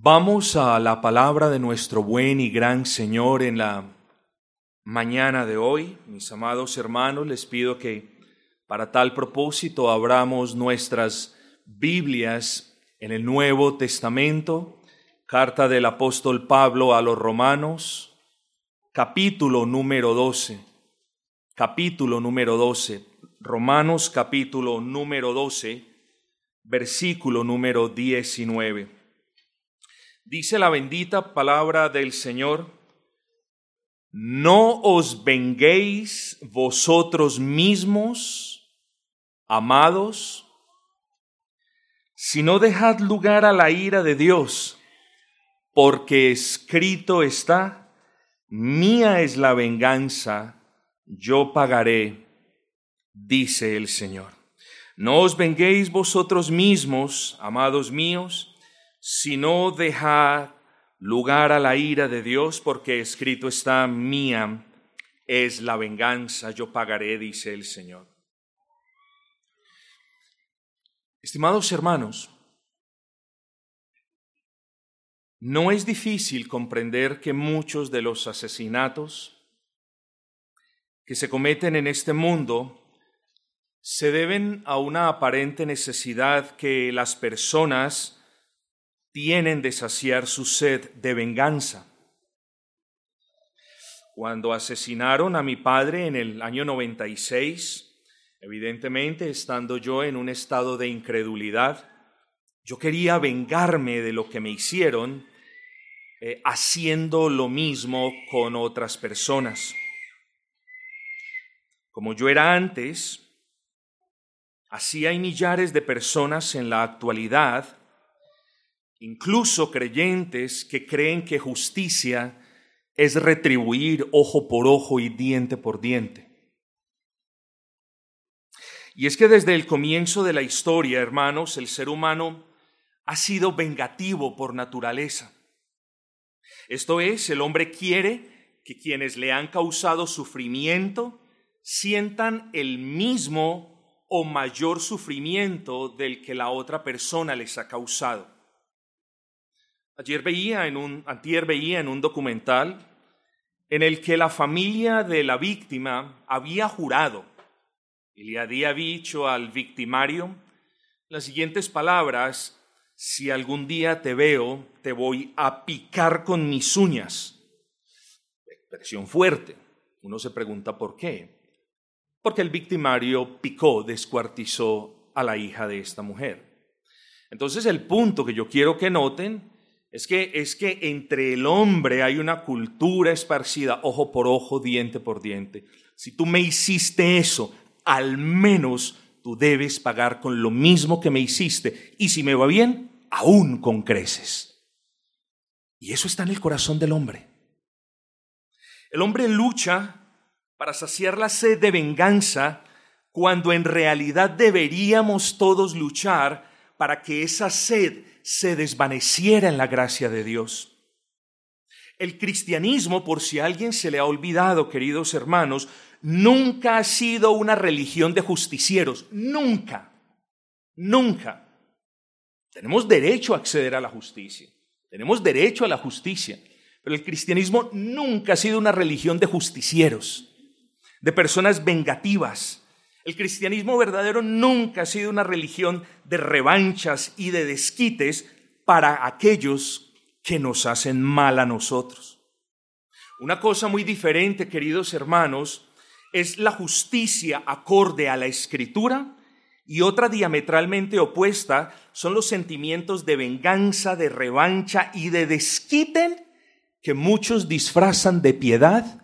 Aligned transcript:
Vamos 0.00 0.54
a 0.54 0.78
la 0.78 1.00
palabra 1.00 1.50
de 1.50 1.58
nuestro 1.58 2.04
buen 2.04 2.40
y 2.40 2.50
gran 2.50 2.86
Señor 2.86 3.42
en 3.42 3.58
la 3.58 3.96
mañana 4.84 5.44
de 5.44 5.56
hoy. 5.56 5.98
Mis 6.06 6.30
amados 6.30 6.78
hermanos, 6.78 7.26
les 7.26 7.44
pido 7.46 7.78
que 7.78 8.16
para 8.68 8.92
tal 8.92 9.12
propósito 9.12 9.90
abramos 9.90 10.54
nuestras 10.54 11.36
Biblias 11.66 12.78
en 13.00 13.10
el 13.10 13.24
Nuevo 13.24 13.76
Testamento, 13.76 14.80
carta 15.26 15.66
del 15.66 15.84
apóstol 15.84 16.46
Pablo 16.46 16.94
a 16.94 17.02
los 17.02 17.18
romanos, 17.18 18.16
capítulo 18.92 19.66
número 19.66 20.14
12, 20.14 20.60
capítulo 21.56 22.20
número 22.20 22.56
12, 22.56 23.04
Romanos 23.40 24.10
capítulo 24.10 24.80
número 24.80 25.32
12, 25.32 25.84
versículo 26.62 27.42
número 27.42 27.88
19. 27.88 28.97
Dice 30.30 30.58
la 30.58 30.68
bendita 30.68 31.32
palabra 31.32 31.88
del 31.88 32.12
Señor, 32.12 32.70
no 34.12 34.82
os 34.82 35.24
venguéis 35.24 36.36
vosotros 36.42 37.40
mismos, 37.40 38.78
amados, 39.46 40.46
sino 42.14 42.58
dejad 42.58 43.00
lugar 43.00 43.46
a 43.46 43.54
la 43.54 43.70
ira 43.70 44.02
de 44.02 44.16
Dios, 44.16 44.78
porque 45.72 46.30
escrito 46.30 47.22
está, 47.22 47.90
mía 48.48 49.22
es 49.22 49.38
la 49.38 49.54
venganza, 49.54 50.62
yo 51.06 51.54
pagaré, 51.54 52.26
dice 53.14 53.78
el 53.78 53.88
Señor. 53.88 54.34
No 54.94 55.20
os 55.20 55.38
venguéis 55.38 55.90
vosotros 55.90 56.50
mismos, 56.50 57.38
amados 57.40 57.90
míos, 57.90 58.47
sino 59.10 59.70
dejad 59.70 60.50
lugar 60.98 61.50
a 61.50 61.58
la 61.58 61.76
ira 61.76 62.08
de 62.08 62.22
Dios, 62.22 62.60
porque 62.60 63.00
escrito 63.00 63.48
está, 63.48 63.86
mía 63.86 64.66
es 65.26 65.62
la 65.62 65.78
venganza, 65.78 66.50
yo 66.50 66.74
pagaré, 66.74 67.16
dice 67.16 67.54
el 67.54 67.64
Señor. 67.64 68.06
Estimados 71.22 71.72
hermanos, 71.72 72.28
no 75.40 75.72
es 75.72 75.86
difícil 75.86 76.46
comprender 76.46 77.18
que 77.22 77.32
muchos 77.32 77.90
de 77.90 78.02
los 78.02 78.26
asesinatos 78.26 79.48
que 81.06 81.14
se 81.14 81.30
cometen 81.30 81.76
en 81.76 81.86
este 81.86 82.12
mundo 82.12 82.92
se 83.80 84.12
deben 84.12 84.62
a 84.66 84.76
una 84.76 85.08
aparente 85.08 85.64
necesidad 85.64 86.56
que 86.56 86.92
las 86.92 87.16
personas 87.16 88.17
tienen 89.12 89.62
de 89.62 89.72
saciar 89.72 90.26
su 90.26 90.44
sed 90.44 90.90
de 90.94 91.14
venganza. 91.14 91.86
Cuando 94.14 94.52
asesinaron 94.52 95.36
a 95.36 95.42
mi 95.42 95.56
padre 95.56 96.06
en 96.06 96.16
el 96.16 96.42
año 96.42 96.64
96, 96.64 97.88
evidentemente 98.40 99.30
estando 99.30 99.76
yo 99.76 100.02
en 100.02 100.16
un 100.16 100.28
estado 100.28 100.76
de 100.76 100.88
incredulidad, 100.88 101.88
yo 102.64 102.78
quería 102.78 103.18
vengarme 103.18 104.00
de 104.00 104.12
lo 104.12 104.28
que 104.28 104.40
me 104.40 104.50
hicieron 104.50 105.26
eh, 106.20 106.42
haciendo 106.44 107.30
lo 107.30 107.48
mismo 107.48 108.12
con 108.30 108.56
otras 108.56 108.98
personas. 108.98 109.74
Como 111.90 112.12
yo 112.12 112.28
era 112.28 112.54
antes, 112.54 113.36
así 114.68 115.06
hay 115.06 115.18
millares 115.18 115.72
de 115.72 115.80
personas 115.80 116.54
en 116.56 116.68
la 116.68 116.82
actualidad 116.82 117.77
incluso 119.00 119.70
creyentes 119.70 120.64
que 120.64 120.86
creen 120.86 121.24
que 121.24 121.38
justicia 121.38 122.40
es 122.96 123.14
retribuir 123.14 124.08
ojo 124.12 124.48
por 124.48 124.66
ojo 124.66 124.98
y 124.98 125.08
diente 125.08 125.56
por 125.56 125.80
diente. 125.80 126.28
Y 128.94 129.06
es 129.06 129.16
que 129.16 129.28
desde 129.28 129.54
el 129.54 129.66
comienzo 129.66 130.24
de 130.24 130.32
la 130.32 130.42
historia, 130.42 130.98
hermanos, 130.98 131.56
el 131.56 131.68
ser 131.68 131.88
humano 131.88 132.44
ha 133.04 133.14
sido 133.14 133.52
vengativo 133.52 134.34
por 134.34 134.52
naturaleza. 134.54 135.32
Esto 136.68 137.00
es, 137.00 137.30
el 137.30 137.40
hombre 137.40 137.70
quiere 137.70 138.60
que 138.64 138.78
quienes 138.78 139.16
le 139.16 139.32
han 139.32 139.46
causado 139.46 140.08
sufrimiento 140.08 141.20
sientan 141.62 142.50
el 142.52 142.78
mismo 142.78 144.04
o 144.08 144.24
mayor 144.24 144.80
sufrimiento 144.80 145.90
del 145.90 146.20
que 146.20 146.34
la 146.34 146.50
otra 146.50 146.82
persona 146.82 147.36
les 147.36 147.56
ha 147.56 147.68
causado. 147.68 148.37
Ayer 149.98 150.22
veía 150.22 150.68
en 150.68 150.76
un, 150.76 151.02
antier 151.06 151.44
veía 151.44 151.80
en 151.80 151.88
un 151.88 152.00
documental 152.00 152.86
en 153.68 153.82
el 153.82 154.00
que 154.00 154.16
la 154.16 154.28
familia 154.28 155.02
de 155.02 155.24
la 155.24 155.36
víctima 155.36 156.24
había 156.28 156.68
jurado 156.68 157.24
y 158.14 158.30
le 158.30 158.38
había 158.38 158.72
dicho 158.72 159.26
al 159.26 159.50
victimario 159.50 160.36
las 161.08 161.24
siguientes 161.24 161.68
palabras, 161.68 162.60
si 162.94 163.30
algún 163.30 163.66
día 163.66 164.00
te 164.00 164.14
veo, 164.14 164.68
te 164.82 164.92
voy 164.92 165.32
a 165.36 165.64
picar 165.64 166.22
con 166.22 166.48
mis 166.48 166.76
uñas. 166.76 167.40
Expresión 168.46 169.08
fuerte. 169.08 169.56
Uno 170.02 170.20
se 170.20 170.30
pregunta 170.30 170.78
por 170.78 170.96
qué. 170.96 171.40
Porque 172.22 172.42
el 172.42 172.50
victimario 172.50 173.40
picó, 173.40 173.82
descuartizó 173.82 175.10
a 175.14 175.24
la 175.24 175.36
hija 175.36 175.66
de 175.66 175.80
esta 175.80 176.02
mujer. 176.02 176.44
Entonces 177.30 177.66
el 177.66 177.82
punto 177.82 178.24
que 178.24 178.34
yo 178.34 178.48
quiero 178.48 178.76
que 178.78 178.90
noten 178.90 179.57
es 179.90 180.06
que, 180.06 180.32
es 180.34 180.54
que 180.54 180.78
entre 180.82 181.32
el 181.32 181.46
hombre 181.46 182.02
hay 182.02 182.18
una 182.18 182.44
cultura 182.44 183.10
esparcida, 183.12 183.80
ojo 183.82 184.12
por 184.12 184.26
ojo, 184.26 184.60
diente 184.60 185.00
por 185.00 185.22
diente. 185.22 185.64
Si 185.94 186.12
tú 186.12 186.26
me 186.26 186.40
hiciste 186.40 187.18
eso, 187.18 187.54
al 187.84 188.18
menos 188.18 188.98
tú 189.22 189.36
debes 189.36 189.80
pagar 189.80 190.20
con 190.20 190.42
lo 190.42 190.50
mismo 190.50 191.00
que 191.00 191.10
me 191.10 191.20
hiciste. 191.20 191.94
Y 191.98 192.10
si 192.10 192.22
me 192.22 192.34
va 192.34 192.46
bien, 192.46 193.06
aún 193.10 193.60
con 193.60 193.82
creces. 193.82 194.66
Y 195.78 195.92
eso 195.92 196.06
está 196.06 196.22
en 196.22 196.30
el 196.30 196.40
corazón 196.40 196.78
del 196.78 196.92
hombre. 196.92 197.26
El 198.90 199.02
hombre 199.02 199.28
lucha 199.28 199.96
para 200.56 200.74
saciar 200.74 201.16
la 201.16 201.28
sed 201.28 201.58
de 201.60 201.70
venganza 201.70 202.64
cuando 203.12 203.52
en 203.52 203.64
realidad 203.64 204.30
deberíamos 204.30 205.38
todos 205.38 205.74
luchar 205.74 206.50
para 206.76 207.02
que 207.02 207.22
esa 207.22 207.50
sed 207.50 208.04
se 208.28 208.56
desvaneciera 208.56 209.48
en 209.48 209.56
la 209.56 209.68
gracia 209.68 210.10
de 210.10 210.22
Dios. 210.22 210.76
El 211.98 212.18
cristianismo, 212.18 213.02
por 213.02 213.22
si 213.22 213.38
a 213.38 213.46
alguien 213.46 213.72
se 213.72 213.90
le 213.90 213.98
ha 213.98 214.04
olvidado, 214.04 214.68
queridos 214.68 215.14
hermanos, 215.14 215.66
nunca 216.02 216.76
ha 216.76 216.84
sido 216.84 217.30
una 217.30 217.54
religión 217.54 218.12
de 218.12 218.20
justicieros, 218.20 219.06
nunca, 219.10 219.94
nunca. 220.76 221.48
Tenemos 222.52 222.86
derecho 222.86 223.32
a 223.32 223.38
acceder 223.38 223.74
a 223.74 223.80
la 223.80 223.88
justicia, 223.88 224.46
tenemos 224.90 225.22
derecho 225.22 225.64
a 225.64 225.68
la 225.68 225.78
justicia, 225.78 226.38
pero 226.84 226.94
el 226.94 227.04
cristianismo 227.04 227.70
nunca 227.72 228.34
ha 228.34 228.36
sido 228.36 228.58
una 228.58 228.72
religión 228.72 229.18
de 229.18 229.24
justicieros, 229.24 230.36
de 231.00 231.12
personas 231.12 231.64
vengativas, 231.64 232.62
el 233.08 233.16
cristianismo 233.16 233.78
verdadero 233.78 234.20
nunca 234.20 234.82
ha 234.82 234.86
sido 234.86 235.08
una 235.08 235.24
religión 235.24 235.82
de 236.04 236.18
revanchas 236.18 237.14
y 237.16 237.30
de 237.30 237.46
desquites 237.46 238.30
para 238.66 239.06
aquellos 239.06 239.94
que 240.22 240.38
nos 240.38 240.66
hacen 240.66 241.02
mal 241.02 241.38
a 241.38 241.46
nosotros. 241.46 242.20
Una 243.18 243.40
cosa 243.40 243.66
muy 243.66 243.82
diferente, 243.82 244.46
queridos 244.46 244.92
hermanos, 244.92 245.70
es 246.12 246.36
la 246.36 246.50
justicia 246.50 247.42
acorde 247.46 248.10
a 248.10 248.18
la 248.18 248.26
escritura 248.26 249.16
y 249.64 249.80
otra 249.80 250.10
diametralmente 250.10 250.98
opuesta 250.98 251.74
son 251.92 252.12
los 252.12 252.28
sentimientos 252.28 253.06
de 253.06 253.16
venganza, 253.16 253.96
de 253.96 254.10
revancha 254.10 254.90
y 254.92 255.08
de 255.08 255.26
desquite 255.26 256.26
que 256.82 256.92
muchos 256.92 257.48
disfrazan 257.48 258.20
de 258.20 258.34
piedad 258.34 259.02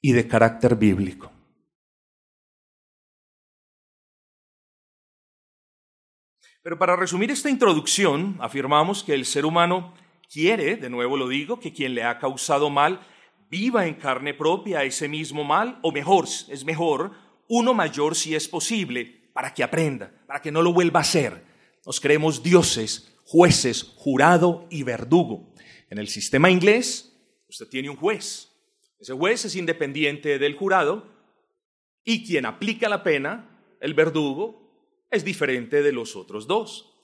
y 0.00 0.12
de 0.12 0.28
carácter 0.28 0.76
bíblico. 0.76 1.32
Pero 6.62 6.78
para 6.78 6.96
resumir 6.96 7.30
esta 7.30 7.50
introducción, 7.50 8.36
afirmamos 8.40 9.02
que 9.02 9.14
el 9.14 9.24
ser 9.24 9.46
humano 9.46 9.94
quiere, 10.30 10.76
de 10.76 10.90
nuevo 10.90 11.16
lo 11.16 11.28
digo, 11.28 11.60
que 11.60 11.72
quien 11.72 11.94
le 11.94 12.04
ha 12.04 12.18
causado 12.18 12.70
mal 12.70 13.00
viva 13.50 13.86
en 13.86 13.94
carne 13.94 14.34
propia 14.34 14.84
ese 14.84 15.08
mismo 15.08 15.44
mal, 15.44 15.78
o 15.82 15.92
mejor, 15.92 16.26
es 16.26 16.64
mejor, 16.64 17.12
uno 17.48 17.72
mayor 17.74 18.14
si 18.14 18.34
es 18.34 18.46
posible, 18.48 19.30
para 19.32 19.54
que 19.54 19.62
aprenda, 19.62 20.12
para 20.26 20.42
que 20.42 20.52
no 20.52 20.62
lo 20.62 20.72
vuelva 20.72 21.00
a 21.00 21.02
hacer. 21.02 21.44
Nos 21.86 22.00
creemos 22.00 22.42
dioses, 22.42 23.16
jueces, 23.24 23.94
jurado 23.96 24.66
y 24.70 24.82
verdugo. 24.82 25.54
En 25.90 25.98
el 25.98 26.08
sistema 26.08 26.50
inglés, 26.50 27.16
usted 27.48 27.68
tiene 27.68 27.88
un 27.88 27.96
juez. 27.96 28.52
Ese 29.00 29.14
juez 29.14 29.44
es 29.44 29.56
independiente 29.56 30.38
del 30.38 30.56
jurado 30.56 31.06
y 32.04 32.26
quien 32.26 32.46
aplica 32.46 32.88
la 32.88 33.02
pena, 33.02 33.76
el 33.80 33.94
verdugo, 33.94 34.67
es 35.10 35.24
diferente 35.24 35.82
de 35.82 35.92
los 35.92 36.16
otros 36.16 36.46
dos. 36.46 36.94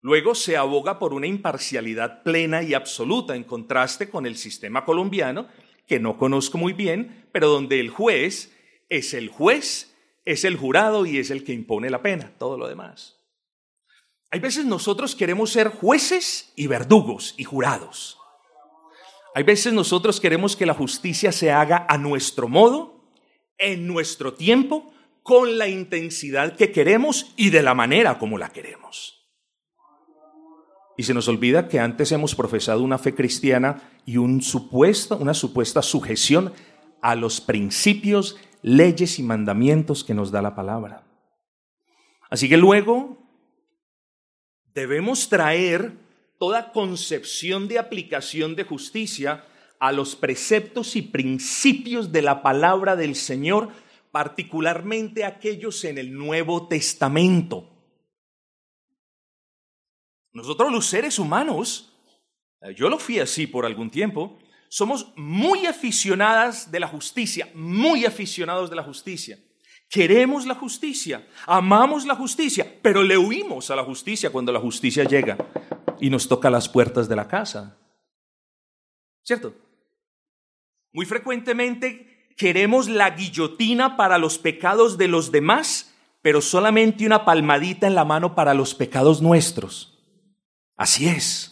Luego 0.00 0.34
se 0.34 0.56
aboga 0.56 0.98
por 0.98 1.14
una 1.14 1.26
imparcialidad 1.26 2.22
plena 2.22 2.62
y 2.62 2.74
absoluta 2.74 3.36
en 3.36 3.44
contraste 3.44 4.10
con 4.10 4.26
el 4.26 4.36
sistema 4.36 4.84
colombiano, 4.84 5.48
que 5.86 5.98
no 5.98 6.18
conozco 6.18 6.58
muy 6.58 6.72
bien, 6.72 7.28
pero 7.32 7.48
donde 7.48 7.80
el 7.80 7.90
juez 7.90 8.52
es 8.88 9.14
el 9.14 9.28
juez, 9.28 9.94
es 10.24 10.44
el 10.44 10.56
jurado 10.56 11.06
y 11.06 11.18
es 11.18 11.30
el 11.30 11.44
que 11.44 11.52
impone 11.52 11.90
la 11.90 12.02
pena, 12.02 12.34
todo 12.38 12.58
lo 12.58 12.68
demás. 12.68 13.18
Hay 14.30 14.40
veces 14.40 14.64
nosotros 14.64 15.14
queremos 15.14 15.50
ser 15.50 15.68
jueces 15.68 16.52
y 16.56 16.66
verdugos 16.66 17.34
y 17.36 17.44
jurados. 17.44 18.18
Hay 19.34 19.42
veces 19.42 19.72
nosotros 19.72 20.20
queremos 20.20 20.54
que 20.54 20.66
la 20.66 20.74
justicia 20.74 21.32
se 21.32 21.50
haga 21.50 21.86
a 21.88 21.98
nuestro 21.98 22.46
modo, 22.48 23.10
en 23.58 23.86
nuestro 23.86 24.34
tiempo, 24.34 24.93
con 25.24 25.56
la 25.56 25.68
intensidad 25.68 26.54
que 26.54 26.70
queremos 26.70 27.32
y 27.36 27.48
de 27.48 27.62
la 27.62 27.72
manera 27.72 28.18
como 28.18 28.36
la 28.36 28.50
queremos. 28.50 29.26
Y 30.98 31.04
se 31.04 31.14
nos 31.14 31.26
olvida 31.28 31.66
que 31.66 31.80
antes 31.80 32.12
hemos 32.12 32.34
profesado 32.34 32.82
una 32.82 32.98
fe 32.98 33.14
cristiana 33.14 33.82
y 34.04 34.18
una 34.18 34.42
supuesta 34.42 35.82
sujeción 35.82 36.52
a 37.00 37.14
los 37.16 37.40
principios, 37.40 38.36
leyes 38.62 39.18
y 39.18 39.22
mandamientos 39.22 40.04
que 40.04 40.12
nos 40.12 40.30
da 40.30 40.42
la 40.42 40.54
palabra. 40.54 41.04
Así 42.28 42.48
que 42.48 42.58
luego 42.58 43.18
debemos 44.74 45.30
traer 45.30 45.92
toda 46.38 46.70
concepción 46.70 47.66
de 47.66 47.78
aplicación 47.78 48.56
de 48.56 48.64
justicia 48.64 49.44
a 49.80 49.90
los 49.90 50.16
preceptos 50.16 50.96
y 50.96 51.02
principios 51.02 52.12
de 52.12 52.22
la 52.22 52.42
palabra 52.42 52.94
del 52.94 53.14
Señor, 53.14 53.70
particularmente 54.14 55.24
aquellos 55.24 55.82
en 55.82 55.98
el 55.98 56.14
Nuevo 56.14 56.68
Testamento. 56.68 57.68
Nosotros 60.32 60.70
los 60.70 60.86
seres 60.86 61.18
humanos, 61.18 61.92
eh, 62.60 62.76
yo 62.76 62.88
lo 62.88 63.00
fui 63.00 63.18
así 63.18 63.48
por 63.48 63.66
algún 63.66 63.90
tiempo, 63.90 64.38
somos 64.68 65.12
muy 65.16 65.66
aficionadas 65.66 66.70
de 66.70 66.78
la 66.78 66.86
justicia, 66.86 67.50
muy 67.56 68.04
aficionados 68.04 68.70
de 68.70 68.76
la 68.76 68.84
justicia. 68.84 69.36
Queremos 69.90 70.46
la 70.46 70.54
justicia, 70.54 71.26
amamos 71.44 72.06
la 72.06 72.14
justicia, 72.14 72.72
pero 72.82 73.02
le 73.02 73.18
huimos 73.18 73.68
a 73.72 73.74
la 73.74 73.82
justicia 73.82 74.30
cuando 74.30 74.52
la 74.52 74.60
justicia 74.60 75.02
llega 75.02 75.36
y 75.98 76.08
nos 76.08 76.28
toca 76.28 76.50
las 76.50 76.68
puertas 76.68 77.08
de 77.08 77.16
la 77.16 77.26
casa. 77.26 77.76
¿Cierto? 79.24 79.56
Muy 80.92 81.04
frecuentemente 81.04 82.13
queremos 82.36 82.88
la 82.88 83.10
guillotina 83.10 83.96
para 83.96 84.18
los 84.18 84.38
pecados 84.38 84.98
de 84.98 85.08
los 85.08 85.30
demás, 85.30 85.94
pero 86.22 86.40
solamente 86.40 87.06
una 87.06 87.24
palmadita 87.24 87.86
en 87.86 87.94
la 87.94 88.04
mano 88.04 88.34
para 88.34 88.54
los 88.54 88.74
pecados 88.74 89.22
nuestros. 89.22 89.98
Así 90.76 91.08
es. 91.08 91.50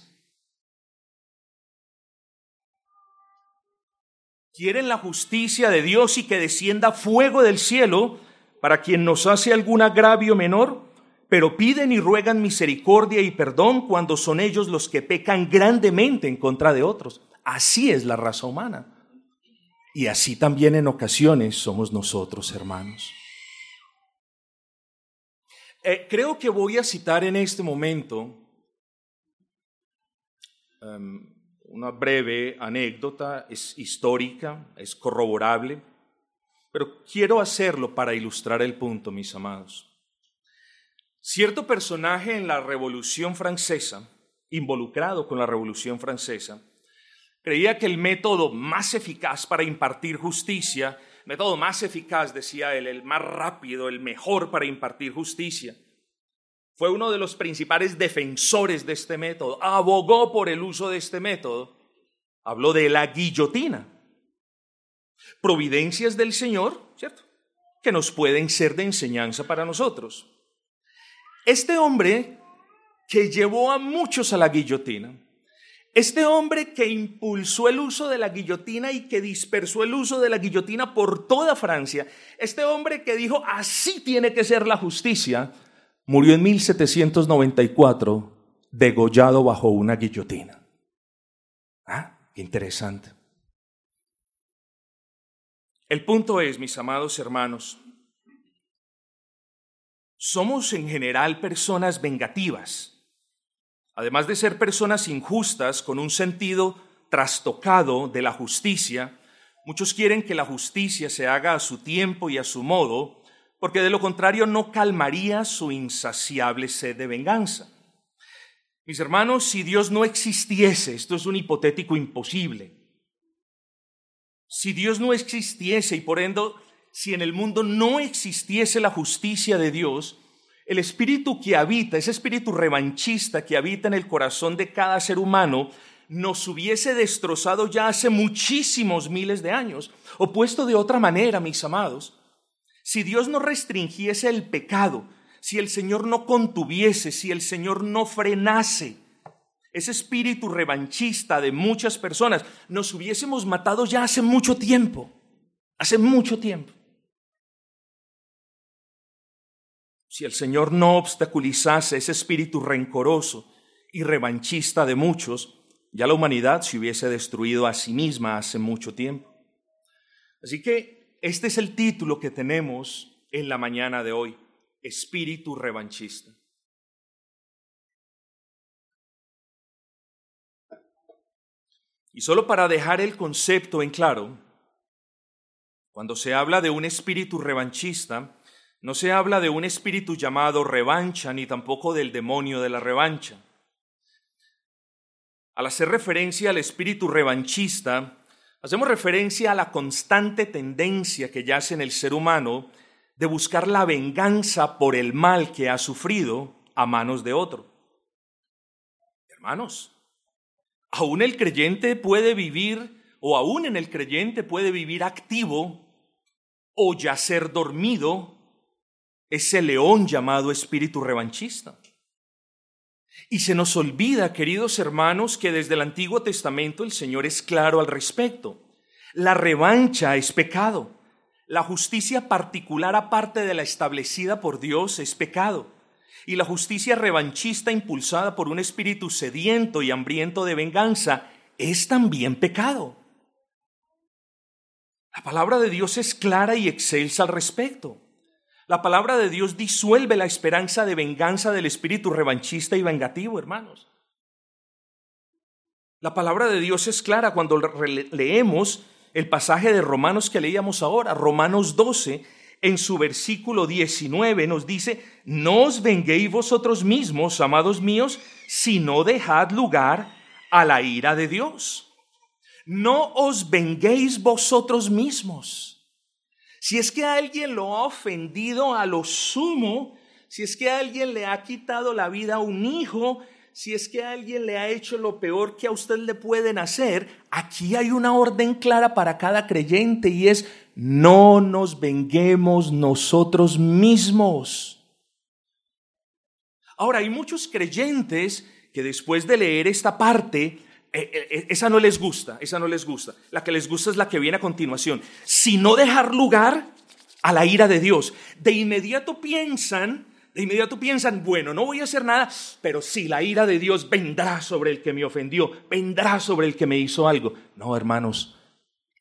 Quieren 4.55 4.89
la 4.89 4.99
justicia 4.99 5.71
de 5.71 5.83
Dios 5.83 6.19
y 6.19 6.25
que 6.25 6.39
descienda 6.39 6.93
fuego 6.93 7.43
del 7.43 7.59
cielo 7.59 8.19
para 8.61 8.83
quien 8.83 9.05
nos 9.05 9.27
hace 9.27 9.53
algún 9.53 9.81
agravio 9.83 10.37
menor, 10.37 10.83
pero 11.29 11.57
piden 11.57 11.91
y 11.91 11.99
ruegan 11.99 12.43
misericordia 12.43 13.23
y 13.23 13.31
perdón 13.31 13.89
cuando 13.89 14.17
son 14.17 14.41
ellos 14.41 14.69
los 14.69 14.89
que 14.89 15.01
pecan 15.01 15.49
grandemente 15.51 16.29
en 16.29 16.37
contra 16.37 16.75
de 16.75 16.83
otros. 16.83 17.23
Así 17.45 17.91
es 17.91 18.05
la 18.05 18.17
raza 18.17 18.47
humana. 18.47 19.02
Y 19.95 20.07
así 20.07 20.37
también 20.37 20.75
en 20.75 20.87
ocasiones 20.87 21.57
somos 21.57 21.93
nosotros, 21.93 22.53
hermanos. 22.53 23.11
Eh, 25.85 26.07
creo 26.09 26.39
que 26.39 26.49
voy 26.49 26.79
a 26.79 26.85
citar 26.85 27.25
en 27.25 27.37
este 27.37 27.63
momento 27.63 28.43
Em, 30.83 31.33
una 31.67 31.93
breve 31.93 32.57
anécdota, 32.59 33.47
es 33.49 33.79
histórica, 33.79 34.67
es 34.77 34.97
corroborable, 34.97 35.81
pero 36.73 37.05
quiero 37.05 37.41
hacerlo 37.41 37.95
para 37.95 38.15
ilustrar 38.15 38.61
el 38.63 38.75
punto, 38.75 39.13
mis 39.13 39.35
amados. 39.35 39.89
Cierto 41.21 41.67
personaje 41.67 42.37
en 42.37 42.49
la 42.49 42.61
Revolución 42.61 43.37
Francesa, 43.37 44.11
involucrado 44.51 45.29
con 45.29 45.39
la 45.39 45.47
Revolución 45.47 46.01
Francesa, 46.01 46.61
creía 47.43 47.79
que 47.79 47.87
el 47.87 47.99
método 47.99 48.51
más 48.53 48.95
eficaz 48.95 49.47
para 49.47 49.63
impartir 49.63 50.17
justicia, 50.17 50.99
método 51.25 51.57
más 51.57 51.83
eficaz, 51.83 52.33
decía 52.33 52.75
él, 52.75 52.87
el 52.87 53.03
más 53.03 53.23
rápido, 53.23 53.89
el 53.89 54.01
mejor 54.01 54.51
para 54.51 54.65
impartir 54.65 55.13
justicia, 55.13 55.77
fue 56.77 56.91
uno 56.91 57.11
de 57.11 57.19
los 57.19 57.37
principales 57.37 57.99
defensores 57.99 58.87
de 58.87 58.95
este 58.95 59.19
método, 59.19 59.63
abogó 59.63 60.33
por 60.33 60.49
el 60.49 60.63
uso 60.63 60.89
de 60.89 60.97
este 60.97 61.21
método, 61.21 61.77
habló 62.45 62.73
de 62.73 62.89
la 62.89 63.07
guillotina. 63.09 63.89
Providencias 65.41 66.17
del 66.17 66.33
Señor, 66.33 66.95
¿cierto? 66.97 67.23
Que 67.83 67.93
nos 67.93 68.11
pueden 68.11 68.49
ser 68.49 68.75
de 68.75 68.85
enseñanza 68.85 69.47
para 69.47 69.65
nosotros. 69.65 70.29
Este 71.47 71.79
hombre 71.79 72.39
que 73.09 73.31
llevó 73.31 73.71
a 73.71 73.79
muchos 73.79 74.33
a 74.33 74.37
la 74.37 74.49
guillotina, 74.49 75.22
este 75.95 76.25
hombre 76.25 76.73
que 76.73 76.87
impulsó 76.87 77.69
el 77.69 77.79
uso 77.79 78.09
de 78.09 78.19
la 78.19 78.31
guillotina 78.31 78.93
y 78.93 79.09
que 79.09 79.21
dispersó 79.21 79.83
el 79.83 79.93
uso 79.93 80.21
de 80.21 80.31
la 80.31 80.39
guillotina 80.39 80.95
por 80.95 81.27
toda 81.27 81.55
Francia, 81.55 82.07
este 82.39 82.65
hombre 82.65 83.05
que 83.05 83.17
dijo, 83.17 83.43
así 83.47 84.01
tiene 84.01 84.33
que 84.33 84.45
ser 84.45 84.67
la 84.67 84.79
justicia, 84.79 85.53
murió 86.07 86.35
en 86.35 86.43
1794 86.43 88.33
degollado 88.71 89.45
bajo 89.45 89.69
una 89.69 89.97
guillotina. 89.97 90.63
Ah, 91.87 92.19
interesante. 92.35 93.11
El 95.91 96.07
punto 96.07 96.41
es, 96.41 96.59
mis 96.59 96.79
amados 96.79 97.19
hermanos, 97.19 97.79
somos 100.17 100.73
en 100.73 100.89
general 100.89 101.39
personas 101.39 102.01
vengativas, 102.01 103.02
además 103.95 104.27
de 104.27 104.37
ser 104.37 104.59
personas 104.59 105.09
injustas 105.09 105.83
con 105.83 105.99
un 105.99 106.11
sentido 106.11 106.81
trastocado 107.11 108.09
de 108.09 108.23
la 108.23 108.33
justicia, 108.33 109.19
muchos 109.67 109.95
quieren 109.95 110.23
que 110.23 110.35
la 110.35 110.45
justicia 110.45 111.11
se 111.11 111.27
haga 111.27 111.55
a 111.55 111.61
su 111.61 111.79
tiempo 111.79 112.31
y 112.31 112.39
a 112.39 112.45
su 112.45 112.63
modo, 112.63 113.23
porque 113.61 113.81
de 113.81 113.91
lo 113.91 114.01
contrario 114.01 114.47
no 114.47 114.73
calmaría 114.73 115.45
su 115.45 115.71
insaciable 115.71 116.69
sed 116.69 116.97
de 116.97 117.07
venganza. 117.07 117.69
Mis 118.85 118.99
hermanos, 118.99 119.45
si 119.45 119.63
Dios 119.63 119.91
no 119.91 120.05
existiese, 120.05 120.95
esto 120.95 121.15
es 121.15 121.27
un 121.27 121.37
hipotético 121.37 121.97
imposible, 121.97 122.83
si 124.49 124.73
Dios 124.73 125.01
no 125.01 125.13
existiese 125.13 125.97
y 125.97 126.01
por 126.01 126.19
ende, 126.19 126.43
si 126.93 127.15
en 127.15 127.23
el 127.23 127.33
mundo 127.33 127.63
no 127.63 128.01
existiese 128.01 128.81
la 128.81 128.91
justicia 128.91 129.57
de 129.57 129.71
Dios, 129.71 130.19
el 130.67 130.79
espíritu 130.79 131.41
que 131.41 131.57
habita, 131.57 131.97
ese 131.97 132.11
espíritu 132.11 132.53
revanchista 132.53 133.45
que 133.45 133.57
habita 133.57 133.89
en 133.89 133.95
el 133.95 134.07
corazón 134.07 134.57
de 134.57 134.73
cada 134.73 135.01
ser 135.01 135.19
humano, 135.19 135.71
nos 136.09 136.47
hubiese 136.47 136.95
destrozado 136.95 137.69
ya 137.69 137.89
hace 137.89 138.11
muchísimos 138.11 139.09
miles 139.09 139.43
de 139.43 139.51
años. 139.51 139.91
O 140.19 140.33
puesto 140.33 140.67
de 140.67 140.75
otra 140.75 140.99
manera, 140.99 141.41
mis 141.41 141.63
amados, 141.65 142.19
si 142.83 143.03
Dios 143.03 143.29
no 143.29 143.39
restringiese 143.39 144.29
el 144.29 144.45
pecado, 144.45 145.05
si 145.41 145.59
el 145.59 145.69
Señor 145.69 146.07
no 146.07 146.27
contuviese, 146.27 147.13
si 147.13 147.31
el 147.31 147.41
Señor 147.41 147.83
no 147.83 148.07
frenase 148.07 149.03
ese 149.73 149.91
espíritu 149.91 150.49
revanchista 150.49 151.41
de 151.41 151.51
muchas 151.51 151.97
personas, 151.97 152.45
nos 152.69 152.93
hubiésemos 152.93 153.47
matado 153.47 153.87
ya 153.87 154.05
hace 154.05 154.21
mucho 154.21 154.57
tiempo, 154.57 155.11
hace 155.79 155.97
mucho 155.97 156.39
tiempo. 156.39 156.73
Si 160.13 160.27
el 160.27 160.33
Señor 160.33 160.73
no 160.73 160.99
obstaculizase 160.99 161.97
ese 161.97 162.13
espíritu 162.13 162.61
rencoroso 162.61 163.51
y 163.91 164.03
revanchista 164.03 164.85
de 164.85 164.95
muchos, 164.95 165.65
ya 165.91 166.07
la 166.07 166.13
humanidad 166.13 166.61
se 166.61 166.77
hubiese 166.77 167.09
destruido 167.09 167.67
a 167.67 167.73
sí 167.73 167.95
misma 167.95 168.37
hace 168.37 168.59
mucho 168.59 168.95
tiempo. 168.95 169.35
Así 170.43 170.61
que 170.61 171.17
este 171.23 171.47
es 171.47 171.57
el 171.57 171.75
título 171.75 172.21
que 172.21 172.31
tenemos 172.31 173.25
en 173.31 173.49
la 173.49 173.57
mañana 173.57 174.05
de 174.05 174.13
hoy, 174.13 174.37
espíritu 174.83 175.55
revanchista. 175.55 176.31
Y 182.13 182.21
solo 182.21 182.47
para 182.47 182.69
dejar 182.69 183.01
el 183.01 183.17
concepto 183.17 183.83
en 183.83 183.89
claro, 183.89 184.39
cuando 185.91 186.15
se 186.17 186.35
habla 186.35 186.61
de 186.61 186.69
un 186.69 186.85
espíritu 186.85 187.39
revanchista, 187.39 188.37
no 188.83 188.95
se 188.95 189.13
habla 189.13 189.41
de 189.41 189.49
un 189.49 189.65
espíritu 189.65 190.17
llamado 190.17 190.63
revancha, 190.63 191.33
ni 191.33 191.47
tampoco 191.47 191.95
del 191.95 192.13
demonio 192.13 192.61
de 192.61 192.69
la 192.69 192.81
revancha. 192.81 193.43
Al 195.55 195.67
hacer 195.67 195.89
referencia 195.89 196.51
al 196.51 196.59
espíritu 196.59 197.09
revanchista, 197.09 198.19
Hacemos 198.65 198.87
referencia 198.87 199.51
a 199.51 199.55
la 199.57 199.73
constante 199.73 200.47
tendencia 200.47 201.33
que 201.33 201.43
yace 201.43 201.75
en 201.75 201.81
el 201.81 201.91
ser 201.91 202.15
humano 202.15 202.71
de 203.17 203.27
buscar 203.27 203.67
la 203.67 203.85
venganza 203.85 204.79
por 204.79 204.95
el 204.95 205.13
mal 205.13 205.51
que 205.51 205.69
ha 205.69 205.79
sufrido 205.79 206.55
a 206.77 206.87
manos 206.87 207.25
de 207.25 207.33
otro. 207.33 207.67
Hermanos, 209.29 210.01
aún 210.93 211.23
el 211.23 211.37
creyente 211.37 211.97
puede 211.97 212.35
vivir, 212.35 213.03
o 213.19 213.37
aún 213.37 213.67
en 213.67 213.77
el 213.77 213.91
creyente 213.91 214.45
puede 214.45 214.71
vivir 214.71 215.03
activo 215.03 215.85
o 216.75 216.95
yacer 216.97 217.53
dormido 217.53 218.32
ese 219.33 219.63
león 219.63 220.07
llamado 220.07 220.51
espíritu 220.51 221.01
revanchista. 221.01 221.79
Y 223.31 223.41
se 223.41 223.55
nos 223.55 223.79
olvida, 223.79 224.35
queridos 224.35 224.79
hermanos, 224.79 225.39
que 225.39 225.53
desde 225.53 225.73
el 225.73 225.81
Antiguo 225.81 226.23
Testamento 226.23 226.85
el 226.85 226.93
Señor 226.93 227.25
es 227.25 227.41
claro 227.41 227.81
al 227.81 227.87
respecto. 227.87 228.61
La 229.15 229.33
revancha 229.33 230.17
es 230.17 230.33
pecado. 230.33 230.91
La 231.47 231.63
justicia 231.63 232.29
particular 232.29 232.95
aparte 232.95 233.41
de 233.41 233.55
la 233.55 233.63
establecida 233.63 234.43
por 234.43 234.61
Dios 234.61 234.99
es 234.99 235.15
pecado. 235.15 235.67
Y 236.27 236.37
la 236.37 236.45
justicia 236.45 236.95
revanchista 236.95 237.73
impulsada 237.73 238.37
por 238.37 238.49
un 238.49 238.59
espíritu 238.59 239.09
sediento 239.09 239.81
y 239.81 239.91
hambriento 239.91 240.45
de 240.45 240.57
venganza 240.57 241.31
es 241.57 241.89
también 241.89 242.37
pecado. 242.37 242.99
La 245.17 245.23
palabra 245.23 245.59
de 245.59 245.71
Dios 245.71 245.97
es 245.97 246.15
clara 246.15 246.55
y 246.55 246.69
excelsa 246.69 247.23
al 247.23 247.31
respecto. 247.31 248.02
La 248.73 248.81
palabra 248.81 249.19
de 249.19 249.29
Dios 249.29 249.59
disuelve 249.59 250.17
la 250.17 250.25
esperanza 250.25 250.87
de 250.87 250.95
venganza 250.95 251.53
del 251.53 251.67
espíritu 251.67 252.09
revanchista 252.09 252.75
y 252.75 252.83
vengativo, 252.83 253.39
hermanos. 253.39 253.87
La 256.01 256.15
palabra 256.15 256.49
de 256.49 256.59
Dios 256.59 256.87
es 256.87 257.03
clara 257.03 257.35
cuando 257.35 257.61
leemos 258.13 258.87
el 259.13 259.29
pasaje 259.29 259.75
de 259.75 259.83
Romanos 259.83 260.31
que 260.31 260.41
leíamos 260.41 260.83
ahora, 260.83 261.13
Romanos 261.13 261.77
12, 261.77 262.25
en 262.63 262.79
su 262.79 262.97
versículo 262.97 263.67
19 263.67 264.47
nos 264.47 264.67
dice, 264.67 265.05
no 265.27 265.65
os 265.65 265.83
venguéis 265.83 266.31
vosotros 266.31 266.83
mismos, 266.83 267.43
amados 267.43 267.83
míos, 267.83 268.21
sino 268.49 269.05
dejad 269.05 269.51
lugar 269.51 270.17
a 270.51 270.65
la 270.65 270.81
ira 270.81 271.15
de 271.15 271.29
Dios. 271.29 271.93
No 272.65 273.13
os 273.13 273.51
venguéis 273.51 274.23
vosotros 274.23 274.89
mismos. 274.89 275.72
Si 276.65 276.79
es 276.79 276.93
que 276.93 277.05
alguien 277.05 277.57
lo 277.57 277.77
ha 277.77 277.83
ofendido 277.87 278.77
a 278.77 278.87
lo 278.87 279.03
sumo, 279.03 279.97
si 280.29 280.45
es 280.45 280.57
que 280.57 280.71
alguien 280.71 281.13
le 281.13 281.27
ha 281.27 281.43
quitado 281.43 281.93
la 281.93 282.09
vida 282.09 282.37
a 282.37 282.39
un 282.39 282.65
hijo, 282.65 283.19
si 283.51 283.75
es 283.75 283.89
que 283.89 284.05
alguien 284.05 284.47
le 284.47 284.59
ha 284.59 284.69
hecho 284.69 284.97
lo 284.97 285.19
peor 285.19 285.57
que 285.57 285.67
a 285.67 285.73
usted 285.73 285.97
le 285.97 286.15
pueden 286.15 286.59
hacer, 286.59 287.09
aquí 287.33 287.75
hay 287.75 287.91
una 287.91 288.15
orden 288.15 288.55
clara 288.55 288.95
para 288.95 289.19
cada 289.19 289.49
creyente 289.49 290.09
y 290.09 290.29
es 290.29 290.47
no 290.77 291.41
nos 291.41 291.81
venguemos 291.81 292.71
nosotros 292.71 293.59
mismos. 293.59 294.87
Ahora, 296.77 297.01
hay 297.01 297.11
muchos 297.11 297.49
creyentes 297.49 298.49
que 298.73 298.85
después 298.85 299.27
de 299.27 299.37
leer 299.37 299.67
esta 299.67 299.99
parte, 299.99 300.61
esa 300.93 301.71
no 301.71 301.81
les 301.81 301.99
gusta, 301.99 302.39
esa 302.41 302.59
no 302.59 302.69
les 302.69 302.85
gusta. 302.85 303.15
La 303.31 303.43
que 303.43 303.53
les 303.53 303.69
gusta 303.69 303.91
es 303.91 303.97
la 303.97 304.09
que 304.09 304.19
viene 304.19 304.37
a 304.37 304.41
continuación. 304.41 305.01
Si 305.25 305.57
no 305.57 305.75
dejar 305.75 306.15
lugar 306.15 306.67
a 307.23 307.33
la 307.33 307.47
ira 307.47 307.69
de 307.69 307.81
Dios, 307.81 308.13
de 308.41 308.53
inmediato 308.53 309.21
piensan 309.21 310.07
de 310.35 310.43
inmediato 310.43 310.81
piensan, 310.81 311.25
bueno, 311.25 311.53
no 311.53 311.67
voy 311.67 311.81
a 311.81 311.85
hacer 311.85 312.05
nada, 312.05 312.31
pero 312.63 312.81
sí, 312.81 313.07
la 313.07 313.23
ira 313.23 313.47
de 313.47 313.59
Dios 313.59 313.91
vendrá 313.91 314.41
sobre 314.41 314.71
el 314.71 314.81
que 314.81 314.95
me 314.95 315.05
ofendió, 315.05 315.53
vendrá 315.69 316.21
sobre 316.21 316.47
el 316.47 316.57
que 316.57 316.67
me 316.67 316.79
hizo 316.79 317.07
algo. 317.07 317.35
No, 317.55 317.77
hermanos, 317.77 318.39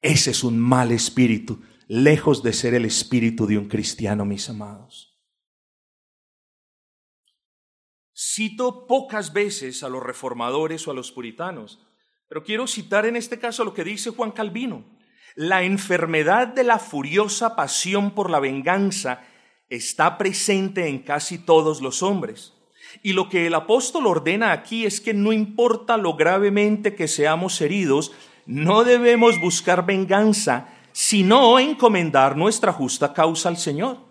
ese 0.01 0.31
es 0.31 0.43
un 0.43 0.59
mal 0.59 0.91
espíritu, 0.91 1.61
lejos 1.87 2.43
de 2.43 2.51
ser 2.51 2.73
el 2.73 2.83
espíritu 2.83 3.47
de 3.47 3.57
un 3.57 3.69
cristiano, 3.69 4.25
mis 4.25 4.49
amados. 4.49 5.10
Cito 8.23 8.85
pocas 8.85 9.33
veces 9.33 9.81
a 9.81 9.89
los 9.89 10.03
reformadores 10.03 10.87
o 10.87 10.91
a 10.91 10.93
los 10.93 11.11
puritanos, 11.11 11.79
pero 12.27 12.43
quiero 12.43 12.67
citar 12.67 13.07
en 13.07 13.15
este 13.15 13.39
caso 13.39 13.65
lo 13.65 13.73
que 13.73 13.83
dice 13.83 14.11
Juan 14.11 14.29
Calvino. 14.29 14.85
La 15.33 15.63
enfermedad 15.63 16.47
de 16.47 16.63
la 16.63 16.77
furiosa 16.77 17.55
pasión 17.55 18.11
por 18.11 18.29
la 18.29 18.39
venganza 18.39 19.23
está 19.69 20.19
presente 20.19 20.87
en 20.87 20.99
casi 20.99 21.39
todos 21.39 21.81
los 21.81 22.03
hombres. 22.03 22.53
Y 23.01 23.13
lo 23.13 23.27
que 23.27 23.47
el 23.47 23.55
apóstol 23.55 24.05
ordena 24.05 24.51
aquí 24.51 24.85
es 24.85 25.01
que 25.01 25.15
no 25.15 25.33
importa 25.33 25.97
lo 25.97 26.13
gravemente 26.15 26.93
que 26.93 27.07
seamos 27.07 27.59
heridos, 27.59 28.11
no 28.45 28.83
debemos 28.83 29.41
buscar 29.41 29.83
venganza, 29.83 30.69
sino 30.91 31.57
encomendar 31.57 32.37
nuestra 32.37 32.71
justa 32.71 33.13
causa 33.13 33.49
al 33.49 33.57
Señor. 33.57 34.10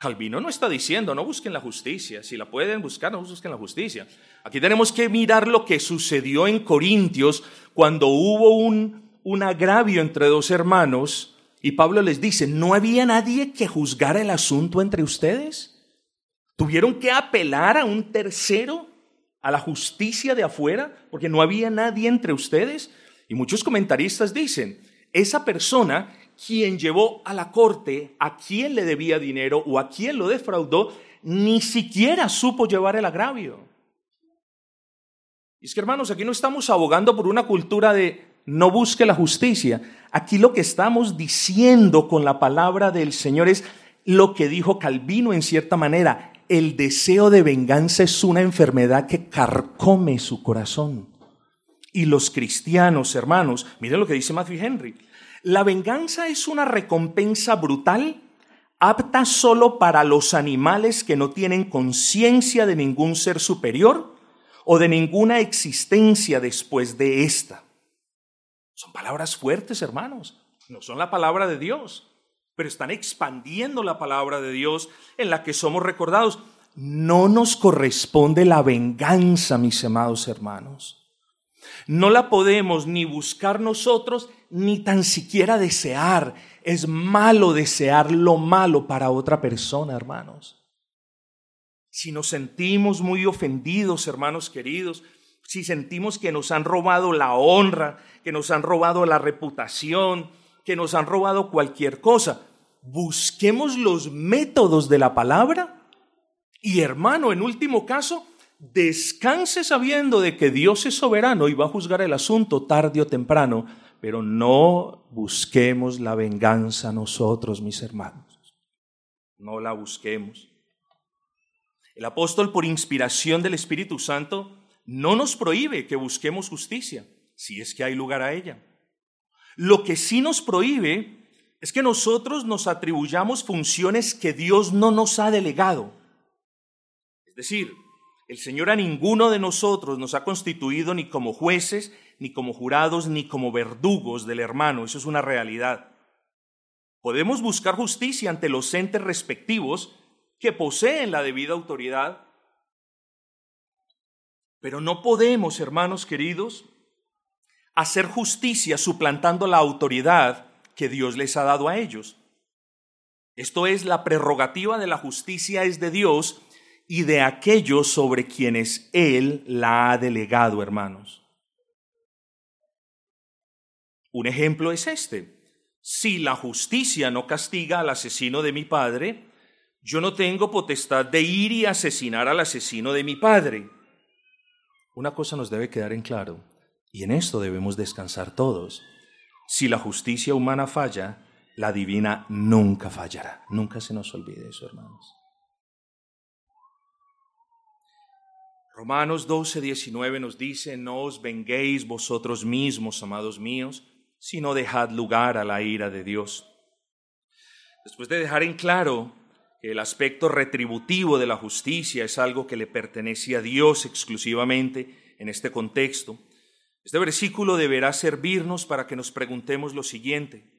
Calvino 0.00 0.40
no 0.40 0.48
está 0.48 0.66
diciendo, 0.70 1.14
no 1.14 1.26
busquen 1.26 1.52
la 1.52 1.60
justicia, 1.60 2.22
si 2.22 2.38
la 2.38 2.50
pueden 2.50 2.80
buscar, 2.80 3.12
no 3.12 3.20
busquen 3.20 3.50
la 3.50 3.58
justicia. 3.58 4.08
Aquí 4.42 4.58
tenemos 4.58 4.92
que 4.92 5.10
mirar 5.10 5.46
lo 5.46 5.66
que 5.66 5.78
sucedió 5.78 6.46
en 6.46 6.60
Corintios 6.60 7.44
cuando 7.74 8.06
hubo 8.06 8.56
un, 8.56 9.10
un 9.22 9.42
agravio 9.42 10.00
entre 10.00 10.28
dos 10.28 10.50
hermanos 10.50 11.36
y 11.60 11.72
Pablo 11.72 12.00
les 12.00 12.18
dice, 12.18 12.46
¿no 12.46 12.72
había 12.72 13.04
nadie 13.04 13.52
que 13.52 13.68
juzgara 13.68 14.22
el 14.22 14.30
asunto 14.30 14.80
entre 14.80 15.02
ustedes? 15.02 15.84
¿Tuvieron 16.56 16.98
que 16.98 17.10
apelar 17.10 17.76
a 17.76 17.84
un 17.84 18.10
tercero, 18.10 18.88
a 19.42 19.50
la 19.50 19.58
justicia 19.58 20.34
de 20.34 20.44
afuera, 20.44 20.96
porque 21.10 21.28
no 21.28 21.42
había 21.42 21.68
nadie 21.68 22.08
entre 22.08 22.32
ustedes? 22.32 22.90
Y 23.28 23.34
muchos 23.34 23.62
comentaristas 23.62 24.32
dicen, 24.32 24.80
esa 25.12 25.44
persona 25.44 26.10
quien 26.46 26.78
llevó 26.78 27.22
a 27.24 27.34
la 27.34 27.50
corte 27.50 28.16
a 28.18 28.36
quien 28.36 28.74
le 28.74 28.84
debía 28.84 29.18
dinero 29.18 29.62
o 29.66 29.78
a 29.78 29.88
quien 29.88 30.16
lo 30.16 30.28
defraudó, 30.28 30.92
ni 31.22 31.60
siquiera 31.60 32.28
supo 32.28 32.66
llevar 32.66 32.96
el 32.96 33.04
agravio. 33.04 33.58
Y 35.60 35.66
es 35.66 35.74
que 35.74 35.80
hermanos, 35.80 36.10
aquí 36.10 36.24
no 36.24 36.32
estamos 36.32 36.70
abogando 36.70 37.14
por 37.14 37.26
una 37.26 37.46
cultura 37.46 37.92
de 37.92 38.24
no 38.46 38.70
busque 38.70 39.04
la 39.04 39.14
justicia. 39.14 39.82
Aquí 40.10 40.38
lo 40.38 40.54
que 40.54 40.62
estamos 40.62 41.18
diciendo 41.18 42.08
con 42.08 42.24
la 42.24 42.38
palabra 42.38 42.90
del 42.90 43.12
Señor 43.12 43.48
es 43.48 43.64
lo 44.06 44.34
que 44.34 44.48
dijo 44.48 44.78
Calvino 44.78 45.34
en 45.34 45.42
cierta 45.42 45.76
manera. 45.76 46.32
El 46.48 46.76
deseo 46.76 47.28
de 47.28 47.42
venganza 47.42 48.02
es 48.02 48.24
una 48.24 48.40
enfermedad 48.40 49.06
que 49.06 49.28
carcome 49.28 50.18
su 50.18 50.42
corazón. 50.42 51.08
Y 51.92 52.06
los 52.06 52.30
cristianos, 52.30 53.14
hermanos, 53.14 53.66
miren 53.80 54.00
lo 54.00 54.06
que 54.06 54.14
dice 54.14 54.32
Matthew 54.32 54.64
Henry. 54.64 54.94
La 55.42 55.62
venganza 55.62 56.28
es 56.28 56.48
una 56.48 56.64
recompensa 56.64 57.56
brutal 57.56 58.20
apta 58.78 59.24
solo 59.26 59.78
para 59.78 60.04
los 60.04 60.34
animales 60.34 61.04
que 61.04 61.16
no 61.16 61.30
tienen 61.30 61.64
conciencia 61.68 62.66
de 62.66 62.76
ningún 62.76 63.14
ser 63.14 63.38
superior 63.38 64.14
o 64.64 64.78
de 64.78 64.88
ninguna 64.88 65.40
existencia 65.40 66.40
después 66.40 66.96
de 66.96 67.24
esta. 67.24 67.62
Son 68.74 68.92
palabras 68.92 69.36
fuertes, 69.36 69.82
hermanos. 69.82 70.40
No 70.68 70.80
son 70.80 70.98
la 70.98 71.10
palabra 71.10 71.46
de 71.46 71.58
Dios, 71.58 72.10
pero 72.54 72.68
están 72.68 72.90
expandiendo 72.90 73.82
la 73.82 73.98
palabra 73.98 74.40
de 74.40 74.52
Dios 74.52 74.88
en 75.18 75.28
la 75.28 75.42
que 75.42 75.52
somos 75.52 75.82
recordados. 75.82 76.38
No 76.74 77.28
nos 77.28 77.56
corresponde 77.56 78.44
la 78.44 78.62
venganza, 78.62 79.58
mis 79.58 79.84
amados 79.84 80.28
hermanos. 80.28 80.99
No 81.86 82.10
la 82.10 82.30
podemos 82.30 82.86
ni 82.86 83.04
buscar 83.04 83.60
nosotros, 83.60 84.28
ni 84.50 84.80
tan 84.80 85.04
siquiera 85.04 85.58
desear. 85.58 86.34
Es 86.62 86.88
malo 86.88 87.52
desear 87.52 88.10
lo 88.12 88.36
malo 88.36 88.86
para 88.86 89.10
otra 89.10 89.40
persona, 89.40 89.94
hermanos. 89.94 90.60
Si 91.90 92.12
nos 92.12 92.28
sentimos 92.28 93.00
muy 93.00 93.26
ofendidos, 93.26 94.06
hermanos 94.06 94.50
queridos, 94.50 95.02
si 95.42 95.64
sentimos 95.64 96.18
que 96.18 96.30
nos 96.30 96.52
han 96.52 96.64
robado 96.64 97.12
la 97.12 97.34
honra, 97.34 97.98
que 98.22 98.30
nos 98.30 98.50
han 98.52 98.62
robado 98.62 99.06
la 99.06 99.18
reputación, 99.18 100.30
que 100.64 100.76
nos 100.76 100.94
han 100.94 101.06
robado 101.06 101.50
cualquier 101.50 102.00
cosa, 102.00 102.46
busquemos 102.82 103.76
los 103.76 104.12
métodos 104.12 104.88
de 104.88 104.98
la 104.98 105.14
palabra 105.14 105.82
y 106.62 106.80
hermano, 106.80 107.32
en 107.32 107.42
último 107.42 107.86
caso, 107.86 108.26
descanse 108.60 109.64
sabiendo 109.64 110.20
de 110.20 110.36
que 110.36 110.50
Dios 110.50 110.86
es 110.86 110.94
soberano 110.94 111.48
y 111.48 111.54
va 111.54 111.64
a 111.64 111.68
juzgar 111.68 112.02
el 112.02 112.12
asunto 112.12 112.66
tarde 112.66 113.00
o 113.00 113.06
temprano, 113.06 113.66
pero 114.00 114.22
no 114.22 115.08
busquemos 115.10 115.98
la 115.98 116.14
venganza 116.14 116.92
nosotros, 116.92 117.62
mis 117.62 117.82
hermanos. 117.82 118.54
No 119.38 119.60
la 119.60 119.72
busquemos. 119.72 120.52
El 121.94 122.04
apóstol, 122.04 122.52
por 122.52 122.64
inspiración 122.64 123.42
del 123.42 123.54
Espíritu 123.54 123.98
Santo, 123.98 124.58
no 124.84 125.16
nos 125.16 125.36
prohíbe 125.36 125.86
que 125.86 125.96
busquemos 125.96 126.48
justicia, 126.48 127.06
si 127.34 127.60
es 127.60 127.74
que 127.74 127.84
hay 127.84 127.94
lugar 127.94 128.22
a 128.22 128.32
ella. 128.34 128.62
Lo 129.56 129.84
que 129.84 129.96
sí 129.96 130.20
nos 130.20 130.40
prohíbe 130.42 131.28
es 131.60 131.72
que 131.72 131.82
nosotros 131.82 132.44
nos 132.44 132.66
atribuyamos 132.66 133.44
funciones 133.44 134.14
que 134.14 134.32
Dios 134.32 134.72
no 134.72 134.90
nos 134.90 135.18
ha 135.18 135.30
delegado. 135.30 135.92
Es 137.26 137.34
decir, 137.34 137.72
el 138.30 138.38
Señor 138.38 138.70
a 138.70 138.76
ninguno 138.76 139.28
de 139.28 139.40
nosotros 139.40 139.98
nos 139.98 140.14
ha 140.14 140.22
constituido 140.22 140.94
ni 140.94 141.08
como 141.08 141.32
jueces, 141.32 141.92
ni 142.20 142.32
como 142.32 142.52
jurados, 142.52 143.08
ni 143.08 143.26
como 143.26 143.50
verdugos 143.50 144.24
del 144.24 144.38
hermano. 144.38 144.84
Eso 144.84 144.98
es 144.98 145.04
una 145.04 145.20
realidad. 145.20 145.90
Podemos 147.00 147.42
buscar 147.42 147.74
justicia 147.74 148.30
ante 148.30 148.48
los 148.48 148.72
entes 148.72 149.02
respectivos 149.02 149.98
que 150.38 150.52
poseen 150.52 151.10
la 151.10 151.24
debida 151.24 151.54
autoridad 151.54 152.24
Pero 154.60 154.80
no 154.80 155.02
podemos, 155.02 155.58
hermanos 155.58 156.06
queridos, 156.06 156.66
hacer 157.74 158.06
justicia 158.06 158.78
suplantando 158.78 159.48
la 159.48 159.56
autoridad 159.56 160.46
que 160.76 160.88
Dios 160.88 161.16
les 161.16 161.36
ha 161.36 161.42
dado 161.42 161.66
a 161.66 161.78
ellos. 161.78 162.16
Esto 163.34 163.66
es, 163.66 163.84
la 163.84 164.04
prerrogativa 164.04 164.78
de 164.78 164.86
la 164.86 164.98
justicia 164.98 165.64
es 165.64 165.80
de 165.80 165.90
Dios 165.90 166.42
y 166.92 167.04
de 167.04 167.20
aquellos 167.20 167.92
sobre 167.92 168.26
quienes 168.26 168.90
Él 168.92 169.44
la 169.46 169.92
ha 169.92 169.98
delegado, 169.98 170.60
hermanos. 170.60 171.22
Un 174.10 174.26
ejemplo 174.26 174.72
es 174.72 174.88
este. 174.88 175.38
Si 175.80 176.18
la 176.18 176.34
justicia 176.34 177.12
no 177.12 177.28
castiga 177.28 177.78
al 177.78 177.90
asesino 177.90 178.42
de 178.42 178.52
mi 178.52 178.64
padre, 178.64 179.30
yo 179.80 180.00
no 180.00 180.14
tengo 180.14 180.50
potestad 180.50 181.06
de 181.06 181.22
ir 181.22 181.52
y 181.52 181.64
asesinar 181.64 182.26
al 182.26 182.40
asesino 182.40 182.92
de 182.92 183.04
mi 183.04 183.14
padre. 183.14 183.70
Una 184.96 185.14
cosa 185.14 185.36
nos 185.36 185.48
debe 185.48 185.70
quedar 185.70 185.92
en 185.92 186.02
claro, 186.02 186.42
y 186.90 187.04
en 187.04 187.12
esto 187.12 187.38
debemos 187.38 187.76
descansar 187.76 188.34
todos. 188.34 188.82
Si 189.46 189.68
la 189.68 189.78
justicia 189.78 190.34
humana 190.34 190.66
falla, 190.66 191.24
la 191.54 191.70
divina 191.70 192.26
nunca 192.28 192.90
fallará. 192.90 193.44
Nunca 193.48 193.80
se 193.80 193.94
nos 193.94 194.12
olvide 194.12 194.48
eso, 194.48 194.66
hermanos. 194.66 195.19
Romanos 198.80 199.26
12, 199.26 199.60
19 199.60 200.20
nos 200.20 200.38
dice, 200.38 200.78
no 200.78 201.02
os 201.02 201.20
venguéis 201.20 201.86
vosotros 201.86 202.46
mismos, 202.46 203.02
amados 203.02 203.38
míos, 203.38 203.82
sino 204.18 204.54
dejad 204.54 204.88
lugar 204.88 205.36
a 205.36 205.44
la 205.44 205.60
ira 205.60 205.90
de 205.90 206.02
Dios. 206.02 206.46
Después 207.84 208.08
de 208.08 208.18
dejar 208.18 208.42
en 208.42 208.54
claro 208.54 209.14
que 209.60 209.72
el 209.72 209.80
aspecto 209.80 210.30
retributivo 210.30 211.18
de 211.18 211.26
la 211.26 211.36
justicia 211.36 212.06
es 212.06 212.16
algo 212.16 212.46
que 212.46 212.56
le 212.56 212.66
pertenece 212.66 213.36
a 213.36 213.42
Dios 213.42 213.84
exclusivamente 213.84 215.14
en 215.18 215.28
este 215.28 215.52
contexto, 215.52 216.18
este 216.82 216.98
versículo 216.98 217.58
deberá 217.58 217.92
servirnos 217.92 218.64
para 218.64 218.86
que 218.86 218.96
nos 218.96 219.12
preguntemos 219.12 219.74
lo 219.74 219.82
siguiente. 219.82 220.50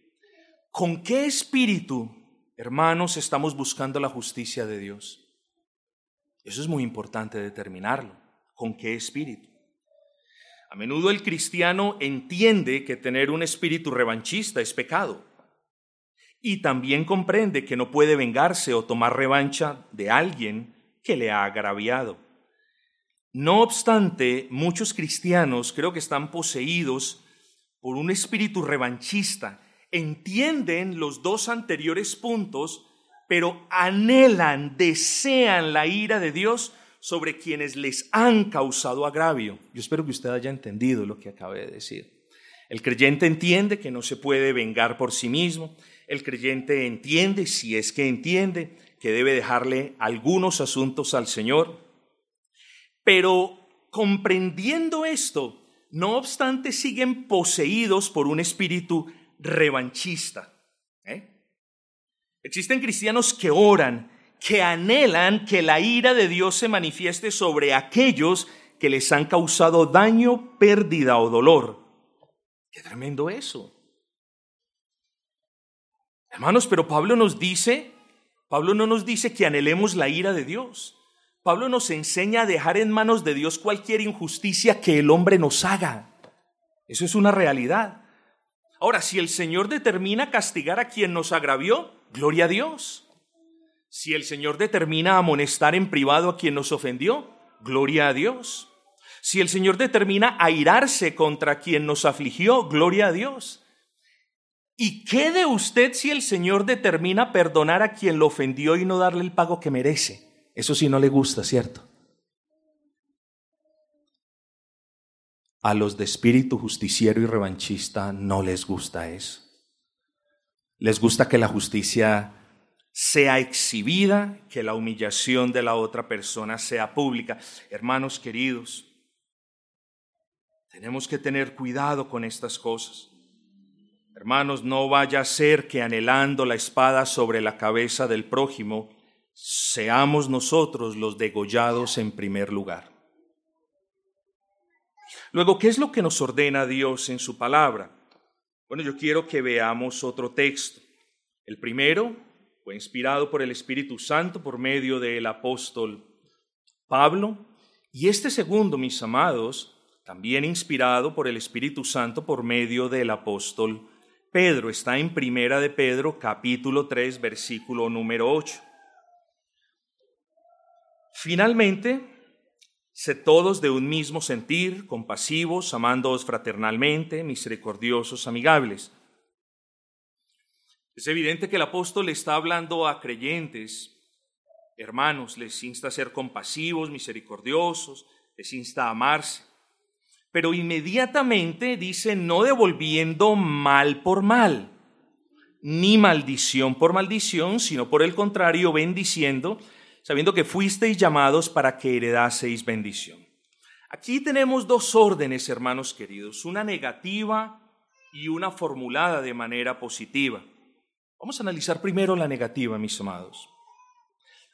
¿Con 0.70 1.02
qué 1.02 1.26
espíritu, 1.26 2.16
hermanos, 2.56 3.18
estamos 3.18 3.58
buscando 3.58 4.00
la 4.00 4.10
justicia 4.10 4.68
de 4.68 4.78
Dios? 4.78 5.21
Eso 6.44 6.62
es 6.62 6.68
muy 6.68 6.84
importante 6.84 7.40
determinarlo. 7.40 8.16
¿Con 8.54 8.76
qué 8.76 8.96
espíritu? 8.96 9.50
A 10.70 10.76
menudo 10.76 11.12
el 11.12 11.22
cristiano 11.22 11.98
entiende 12.00 12.86
que 12.86 12.96
tener 12.96 13.30
un 13.30 13.44
espíritu 13.44 13.92
revanchista 13.92 14.62
es 14.62 14.74
pecado 14.74 15.26
y 16.42 16.62
también 16.62 17.06
comprende 17.06 17.66
que 17.66 17.76
no 17.76 17.92
puede 17.92 18.16
vengarse 18.16 18.74
o 18.74 18.86
tomar 18.86 19.16
revancha 19.16 19.86
de 19.92 20.10
alguien 20.10 20.76
que 21.04 21.16
le 21.16 21.30
ha 21.30 21.44
agraviado. 21.44 22.18
No 23.34 23.62
obstante, 23.62 24.48
muchos 24.50 24.94
cristianos 24.94 25.72
creo 25.72 25.94
que 25.94 26.00
están 26.00 26.32
poseídos 26.32 27.24
por 27.80 27.96
un 27.96 28.12
espíritu 28.12 28.62
revanchista. 28.62 29.62
Entienden 29.92 31.00
los 31.00 31.22
dos 31.22 31.48
anteriores 31.48 32.16
puntos, 32.16 32.91
pero 33.32 33.66
anhelan, 33.70 34.76
desean 34.76 35.72
la 35.72 35.88
ira 35.88 36.20
de 36.20 36.34
Dios 36.34 36.74
sobre 37.00 37.38
quienes 37.38 37.78
les 37.78 38.10
han 38.12 38.50
causado 38.50 39.06
agravio. 39.06 39.58
Yo 39.74 39.80
espero 39.80 40.04
que 40.04 40.12
usted 40.12 40.32
haya 40.32 40.50
entendido 40.50 41.06
lo 41.06 41.18
que 41.18 41.30
acabé 41.30 41.66
de 41.66 41.72
decir. 41.72 42.28
El 42.68 42.82
creyente 42.82 43.28
entiende 43.28 43.80
que 43.80 43.90
no 43.90 44.02
se 44.02 44.18
puede 44.18 44.52
vengar 44.52 44.98
por 44.98 45.14
sí 45.14 45.30
mismo. 45.30 45.78
El 46.08 46.24
creyente 46.24 46.86
entiende, 46.88 47.48
si 47.48 47.78
es 47.78 47.94
que 47.94 48.10
entiende, 48.10 48.76
que 49.00 49.14
debe 49.14 49.34
dejarle 49.34 49.96
algunos 49.98 50.60
asuntos 50.60 51.14
al 51.14 51.28
Señor 51.28 51.80
pero 53.04 53.70
comprendiendo 53.90 55.06
esto, 55.06 55.66
no 55.90 56.18
obstante, 56.18 56.72
siguen 56.72 57.28
poseídos 57.28 58.10
por 58.10 58.28
un 58.28 58.42
espíritu 58.42 59.12
revanchista. 59.40 60.54
¿eh? 61.06 61.31
Existen 62.44 62.80
cristianos 62.82 63.34
que 63.34 63.52
oran, 63.52 64.12
que 64.40 64.64
anhelan 64.64 65.46
que 65.46 65.62
la 65.62 65.80
ira 65.80 66.14
de 66.14 66.28
Dios 66.28 66.56
se 66.56 66.68
manifieste 66.68 67.32
sobre 67.32 67.74
aquellos 67.74 68.48
que 68.80 68.90
les 68.90 69.12
han 69.12 69.26
causado 69.26 69.86
daño, 69.86 70.58
pérdida 70.58 71.20
o 71.20 71.30
dolor. 71.30 71.80
Qué 72.72 72.82
tremendo 72.82 73.30
eso. 73.30 73.72
Hermanos, 76.32 76.66
pero 76.66 76.88
Pablo 76.88 77.16
nos 77.16 77.38
dice, 77.38 77.92
Pablo 78.48 78.74
no 78.74 78.88
nos 78.88 79.06
dice 79.06 79.34
que 79.34 79.46
anhelemos 79.46 79.96
la 79.96 80.10
ira 80.10 80.34
de 80.34 80.46
Dios. 80.46 80.98
Pablo 81.44 81.70
nos 81.70 81.90
enseña 81.90 82.42
a 82.42 82.46
dejar 82.46 82.78
en 82.78 82.90
manos 82.90 83.24
de 83.24 83.34
Dios 83.34 83.60
cualquier 83.60 84.02
injusticia 84.02 84.82
que 84.82 85.00
el 85.00 85.12
hombre 85.12 85.38
nos 85.38 85.64
haga. 85.66 86.16
Eso 86.88 87.06
es 87.06 87.14
una 87.14 87.32
realidad. 87.32 88.06
Ahora, 88.80 89.02
si 89.02 89.20
el 89.20 89.30
Señor 89.30 89.68
determina 89.68 90.32
castigar 90.32 90.80
a 90.80 90.88
quien 90.88 91.14
nos 91.14 91.32
agravió, 91.32 92.01
gloria 92.14 92.46
a 92.46 92.48
Dios. 92.48 93.08
Si 93.90 94.14
el 94.14 94.24
Señor 94.24 94.58
determina 94.58 95.18
amonestar 95.18 95.76
en 95.76 95.90
privado 95.90 96.30
a 96.30 96.38
quien 96.38 96.56
nos 96.56 96.72
ofendió, 96.72 97.30
gloria 97.62 98.08
a 98.08 98.14
Dios. 98.14 98.70
Si 99.22 99.42
el 99.42 99.50
Señor 99.50 99.78
determina 99.78 100.38
airarse 100.40 101.14
contra 101.14 101.60
quien 101.60 101.86
nos 101.86 102.06
afligió, 102.06 102.68
gloria 102.68 103.08
a 103.08 103.12
Dios. 103.12 103.64
¿Y 104.78 105.06
qué 105.06 105.32
de 105.32 105.46
usted 105.46 105.94
si 105.94 106.10
el 106.10 106.24
Señor 106.24 106.66
determina 106.66 107.32
perdonar 107.32 107.84
a 107.84 107.94
quien 107.94 108.18
lo 108.18 108.28
ofendió 108.28 108.78
y 108.78 108.86
no 108.86 108.98
darle 108.98 109.22
el 109.22 109.32
pago 109.32 109.60
que 109.60 109.70
merece? 109.70 110.50
Eso 110.56 110.74
sí 110.74 110.90
no 110.90 110.98
le 110.98 111.10
gusta, 111.10 111.44
¿cierto? 111.44 111.88
A 115.62 115.76
los 115.76 115.98
de 115.98 116.06
espíritu 116.06 116.58
justiciero 116.58 117.22
y 117.22 117.28
revanchista 117.28 118.12
no 118.12 118.42
les 118.42 118.66
gusta 118.66 119.10
eso. 119.10 119.51
Les 120.82 121.00
gusta 121.00 121.30
que 121.30 121.38
la 121.38 121.48
justicia 121.48 122.34
sea 122.92 123.38
exhibida, 123.38 124.40
que 124.50 124.64
la 124.64 124.74
humillación 124.74 125.52
de 125.52 125.62
la 125.62 125.76
otra 125.76 126.08
persona 126.08 126.58
sea 126.58 126.96
pública. 126.96 127.38
Hermanos 127.70 128.20
queridos, 128.20 128.92
tenemos 130.72 131.08
que 131.08 131.20
tener 131.20 131.54
cuidado 131.54 132.10
con 132.10 132.24
estas 132.24 132.58
cosas. 132.58 133.12
Hermanos, 134.16 134.64
no 134.64 134.90
vaya 134.90 135.20
a 135.20 135.26
ser 135.26 135.68
que 135.68 135.84
anhelando 135.84 136.46
la 136.46 136.56
espada 136.56 137.06
sobre 137.06 137.42
la 137.42 137.60
cabeza 137.60 138.08
del 138.08 138.26
prójimo, 138.26 138.90
seamos 139.34 140.30
nosotros 140.30 140.96
los 140.96 141.16
degollados 141.20 142.00
en 142.00 142.12
primer 142.12 142.52
lugar. 142.52 142.92
Luego, 145.32 145.60
¿qué 145.60 145.68
es 145.68 145.78
lo 145.78 145.92
que 145.92 146.02
nos 146.02 146.20
ordena 146.22 146.66
Dios 146.66 147.08
en 147.10 147.20
su 147.20 147.38
palabra? 147.38 148.01
Bueno, 148.72 148.86
yo 148.86 148.96
quiero 148.96 149.28
que 149.28 149.42
veamos 149.42 150.02
otro 150.02 150.32
texto. 150.32 150.80
El 151.46 151.60
primero 151.60 152.16
fue 152.64 152.74
inspirado 152.74 153.30
por 153.30 153.42
el 153.42 153.52
Espíritu 153.52 154.00
Santo 154.00 154.42
por 154.42 154.58
medio 154.58 154.98
del 154.98 155.26
apóstol 155.26 156.06
Pablo. 156.88 157.38
Y 157.92 158.08
este 158.08 158.30
segundo, 158.30 158.78
mis 158.78 159.04
amados, 159.04 159.78
también 160.06 160.46
inspirado 160.46 161.14
por 161.14 161.28
el 161.28 161.36
Espíritu 161.36 161.84
Santo 161.84 162.26
por 162.26 162.44
medio 162.44 162.88
del 162.88 163.10
apóstol 163.10 163.90
Pedro. 164.32 164.70
Está 164.70 164.98
en 164.98 165.14
Primera 165.14 165.60
de 165.60 165.70
Pedro, 165.70 166.18
capítulo 166.18 166.88
3, 166.88 167.20
versículo 167.20 167.90
número 167.90 168.32
8. 168.32 168.58
Finalmente, 171.14 172.11
sed 172.94 173.24
todos 173.24 173.62
de 173.62 173.70
un 173.70 173.88
mismo 173.88 174.22
sentir, 174.22 174.86
compasivos, 174.86 175.74
amándoos 175.74 176.26
fraternalmente, 176.26 177.24
misericordiosos, 177.24 178.28
amigables. 178.28 178.92
Es 180.96 181.08
evidente 181.08 181.50
que 181.50 181.56
el 181.56 181.62
apóstol 181.62 182.10
está 182.10 182.36
hablando 182.36 182.88
a 182.88 183.00
creyentes, 183.00 183.98
hermanos, 184.78 185.38
les 185.38 185.64
insta 185.64 185.88
a 185.88 185.92
ser 185.92 186.12
compasivos, 186.12 186.90
misericordiosos, 186.90 188.06
les 188.38 188.52
insta 188.54 188.86
a 188.86 188.90
amarse. 188.92 189.44
Pero 190.32 190.54
inmediatamente 190.54 191.78
dice 191.78 192.16
no 192.16 192.44
devolviendo 192.44 193.36
mal 193.36 194.02
por 194.04 194.22
mal, 194.22 194.72
ni 195.62 195.98
maldición 195.98 196.76
por 196.76 196.94
maldición, 196.94 197.60
sino 197.60 197.90
por 197.90 198.02
el 198.02 198.16
contrario, 198.16 198.74
bendiciendo, 198.74 199.60
sabiendo 200.04 200.34
que 200.34 200.44
fuisteis 200.44 200.98
llamados 200.98 201.50
para 201.50 201.78
que 201.78 201.98
heredaseis 201.98 202.66
bendición. 202.66 203.20
Aquí 203.90 204.22
tenemos 204.22 204.68
dos 204.68 204.96
órdenes, 204.96 205.50
hermanos 205.50 205.94
queridos, 205.94 206.46
una 206.46 206.64
negativa 206.64 207.62
y 208.14 208.28
una 208.28 208.52
formulada 208.52 209.22
de 209.22 209.34
manera 209.34 209.80
positiva. 209.80 210.44
Vamos 211.20 211.40
a 211.40 211.44
analizar 211.44 211.82
primero 211.82 212.16
la 212.16 212.28
negativa, 212.28 212.78
mis 212.78 213.00
amados. 213.00 213.50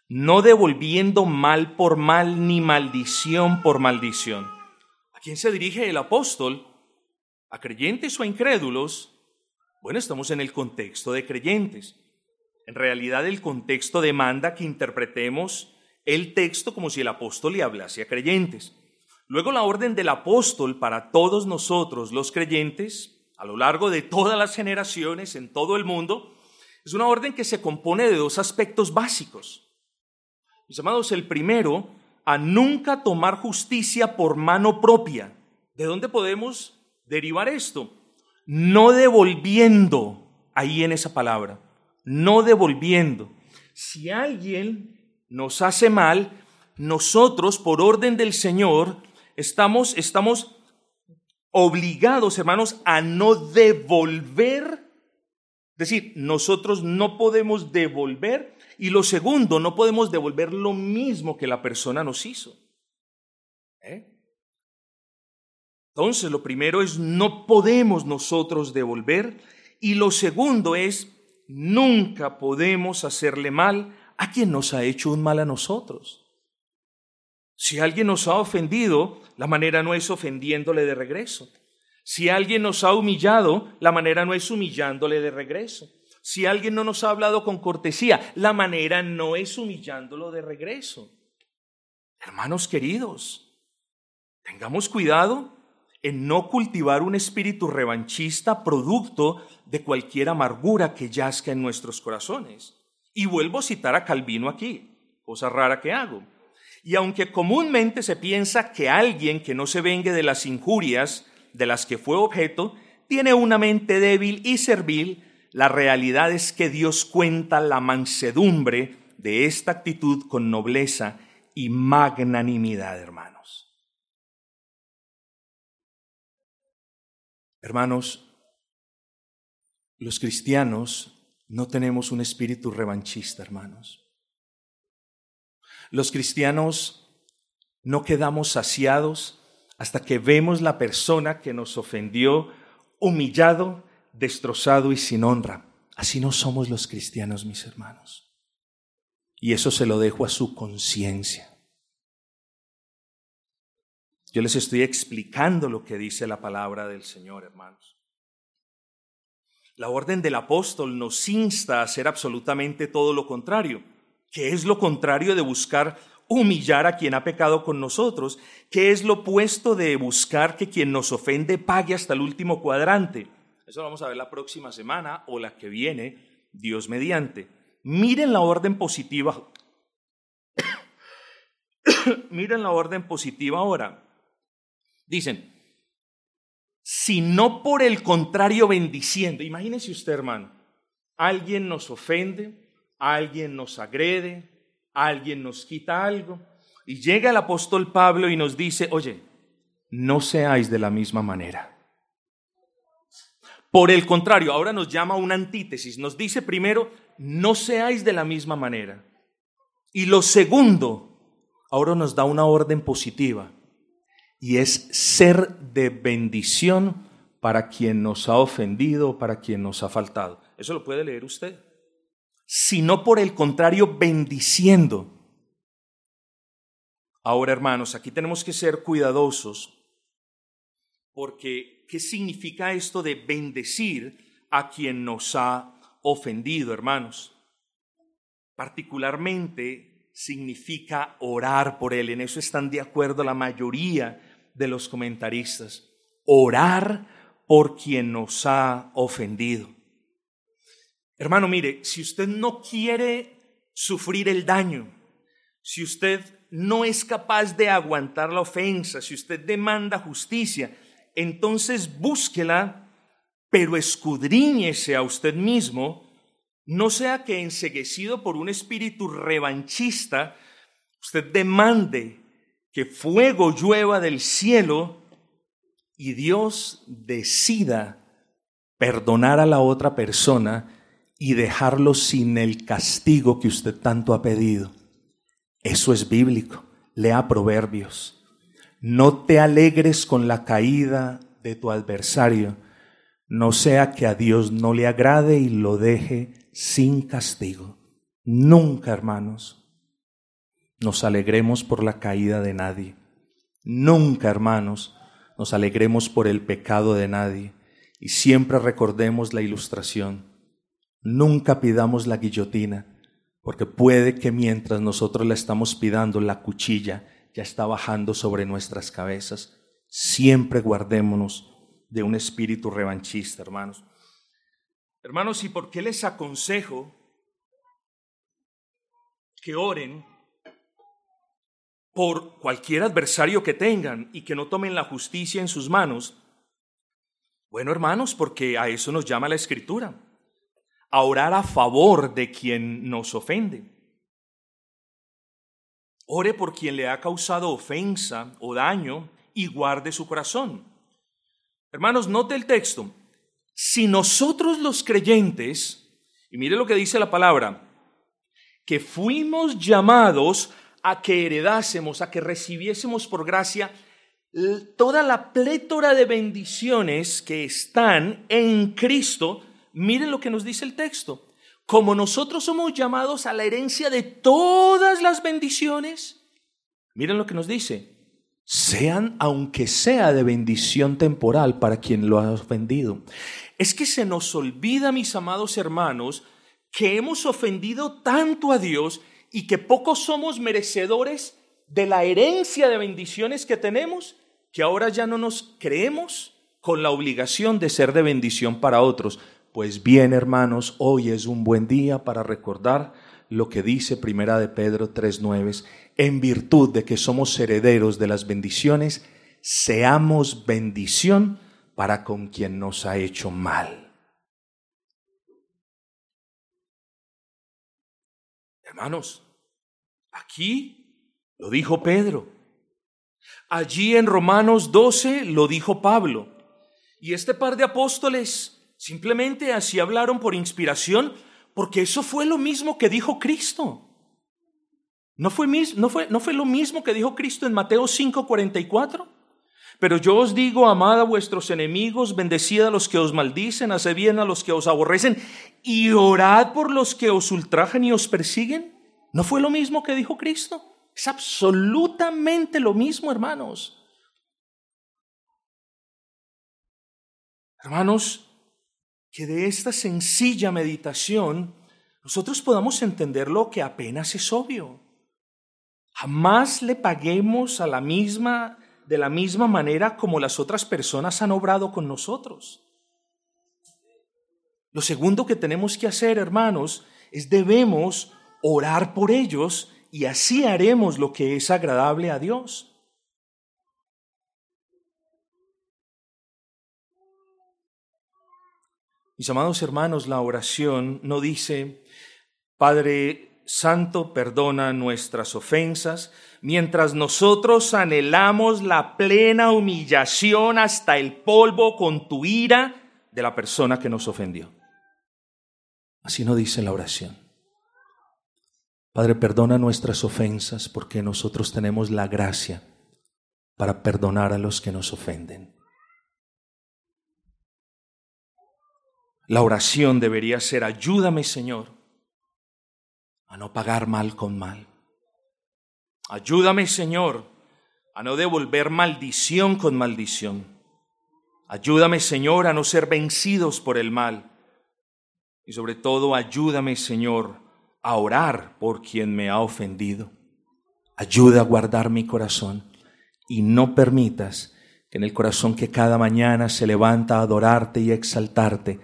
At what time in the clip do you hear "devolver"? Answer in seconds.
53.35-54.89, 57.73-58.55, 60.09-60.53, 68.73-69.41, 528.15-528.69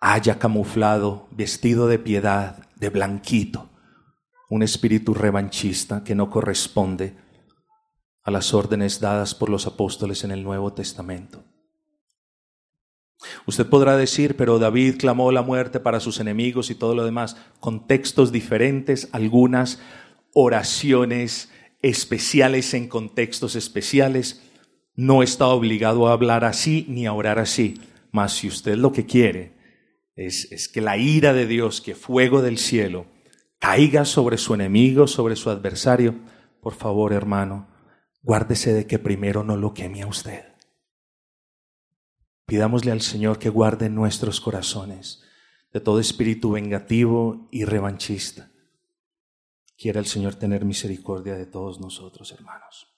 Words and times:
haya 0.00 0.38
camuflado, 0.38 1.28
vestido 1.30 1.86
de 1.86 1.98
piedad, 1.98 2.68
de 2.76 2.88
blanquito, 2.88 3.69
un 4.50 4.64
espíritu 4.64 5.14
revanchista 5.14 6.02
que 6.04 6.16
no 6.16 6.28
corresponde 6.28 7.14
a 8.22 8.30
las 8.30 8.52
órdenes 8.52 9.00
dadas 9.00 9.34
por 9.34 9.48
los 9.48 9.66
apóstoles 9.66 10.24
en 10.24 10.32
el 10.32 10.42
Nuevo 10.42 10.72
Testamento. 10.72 11.44
Usted 13.46 13.66
podrá 13.66 13.96
decir, 13.96 14.36
pero 14.36 14.58
David 14.58 14.96
clamó 14.98 15.30
la 15.30 15.42
muerte 15.42 15.78
para 15.78 16.00
sus 16.00 16.18
enemigos 16.18 16.70
y 16.70 16.74
todo 16.74 16.94
lo 16.94 17.04
demás, 17.04 17.36
contextos 17.60 18.32
diferentes, 18.32 19.08
algunas 19.12 19.80
oraciones 20.34 21.50
especiales 21.80 22.74
en 22.74 22.88
contextos 22.88 23.54
especiales. 23.54 24.42
No 24.96 25.22
está 25.22 25.46
obligado 25.46 26.08
a 26.08 26.12
hablar 26.12 26.44
así 26.44 26.86
ni 26.88 27.06
a 27.06 27.12
orar 27.12 27.38
así, 27.38 27.80
mas 28.10 28.32
si 28.32 28.48
usted 28.48 28.76
lo 28.76 28.90
que 28.90 29.06
quiere 29.06 29.52
es, 30.16 30.50
es 30.50 30.68
que 30.68 30.80
la 30.80 30.96
ira 30.96 31.32
de 31.32 31.46
Dios, 31.46 31.80
que 31.80 31.94
fuego 31.94 32.42
del 32.42 32.58
cielo, 32.58 33.06
caiga 33.60 34.04
sobre 34.04 34.38
su 34.38 34.54
enemigo, 34.54 35.06
sobre 35.06 35.36
su 35.36 35.50
adversario, 35.50 36.18
por 36.60 36.74
favor, 36.74 37.12
hermano, 37.12 37.68
guárdese 38.22 38.72
de 38.72 38.86
que 38.86 38.98
primero 38.98 39.44
no 39.44 39.56
lo 39.56 39.74
queme 39.74 40.02
a 40.02 40.08
usted. 40.08 40.44
Pidámosle 42.46 42.90
al 42.90 43.02
Señor 43.02 43.38
que 43.38 43.50
guarde 43.50 43.88
nuestros 43.88 44.40
corazones 44.40 45.22
de 45.72 45.80
todo 45.80 46.00
espíritu 46.00 46.50
vengativo 46.50 47.48
y 47.52 47.64
revanchista. 47.64 48.50
Quiera 49.76 50.00
el 50.00 50.06
Señor 50.06 50.34
tener 50.34 50.64
misericordia 50.64 51.36
de 51.36 51.46
todos 51.46 51.80
nosotros, 51.80 52.32
hermanos. 52.32 52.89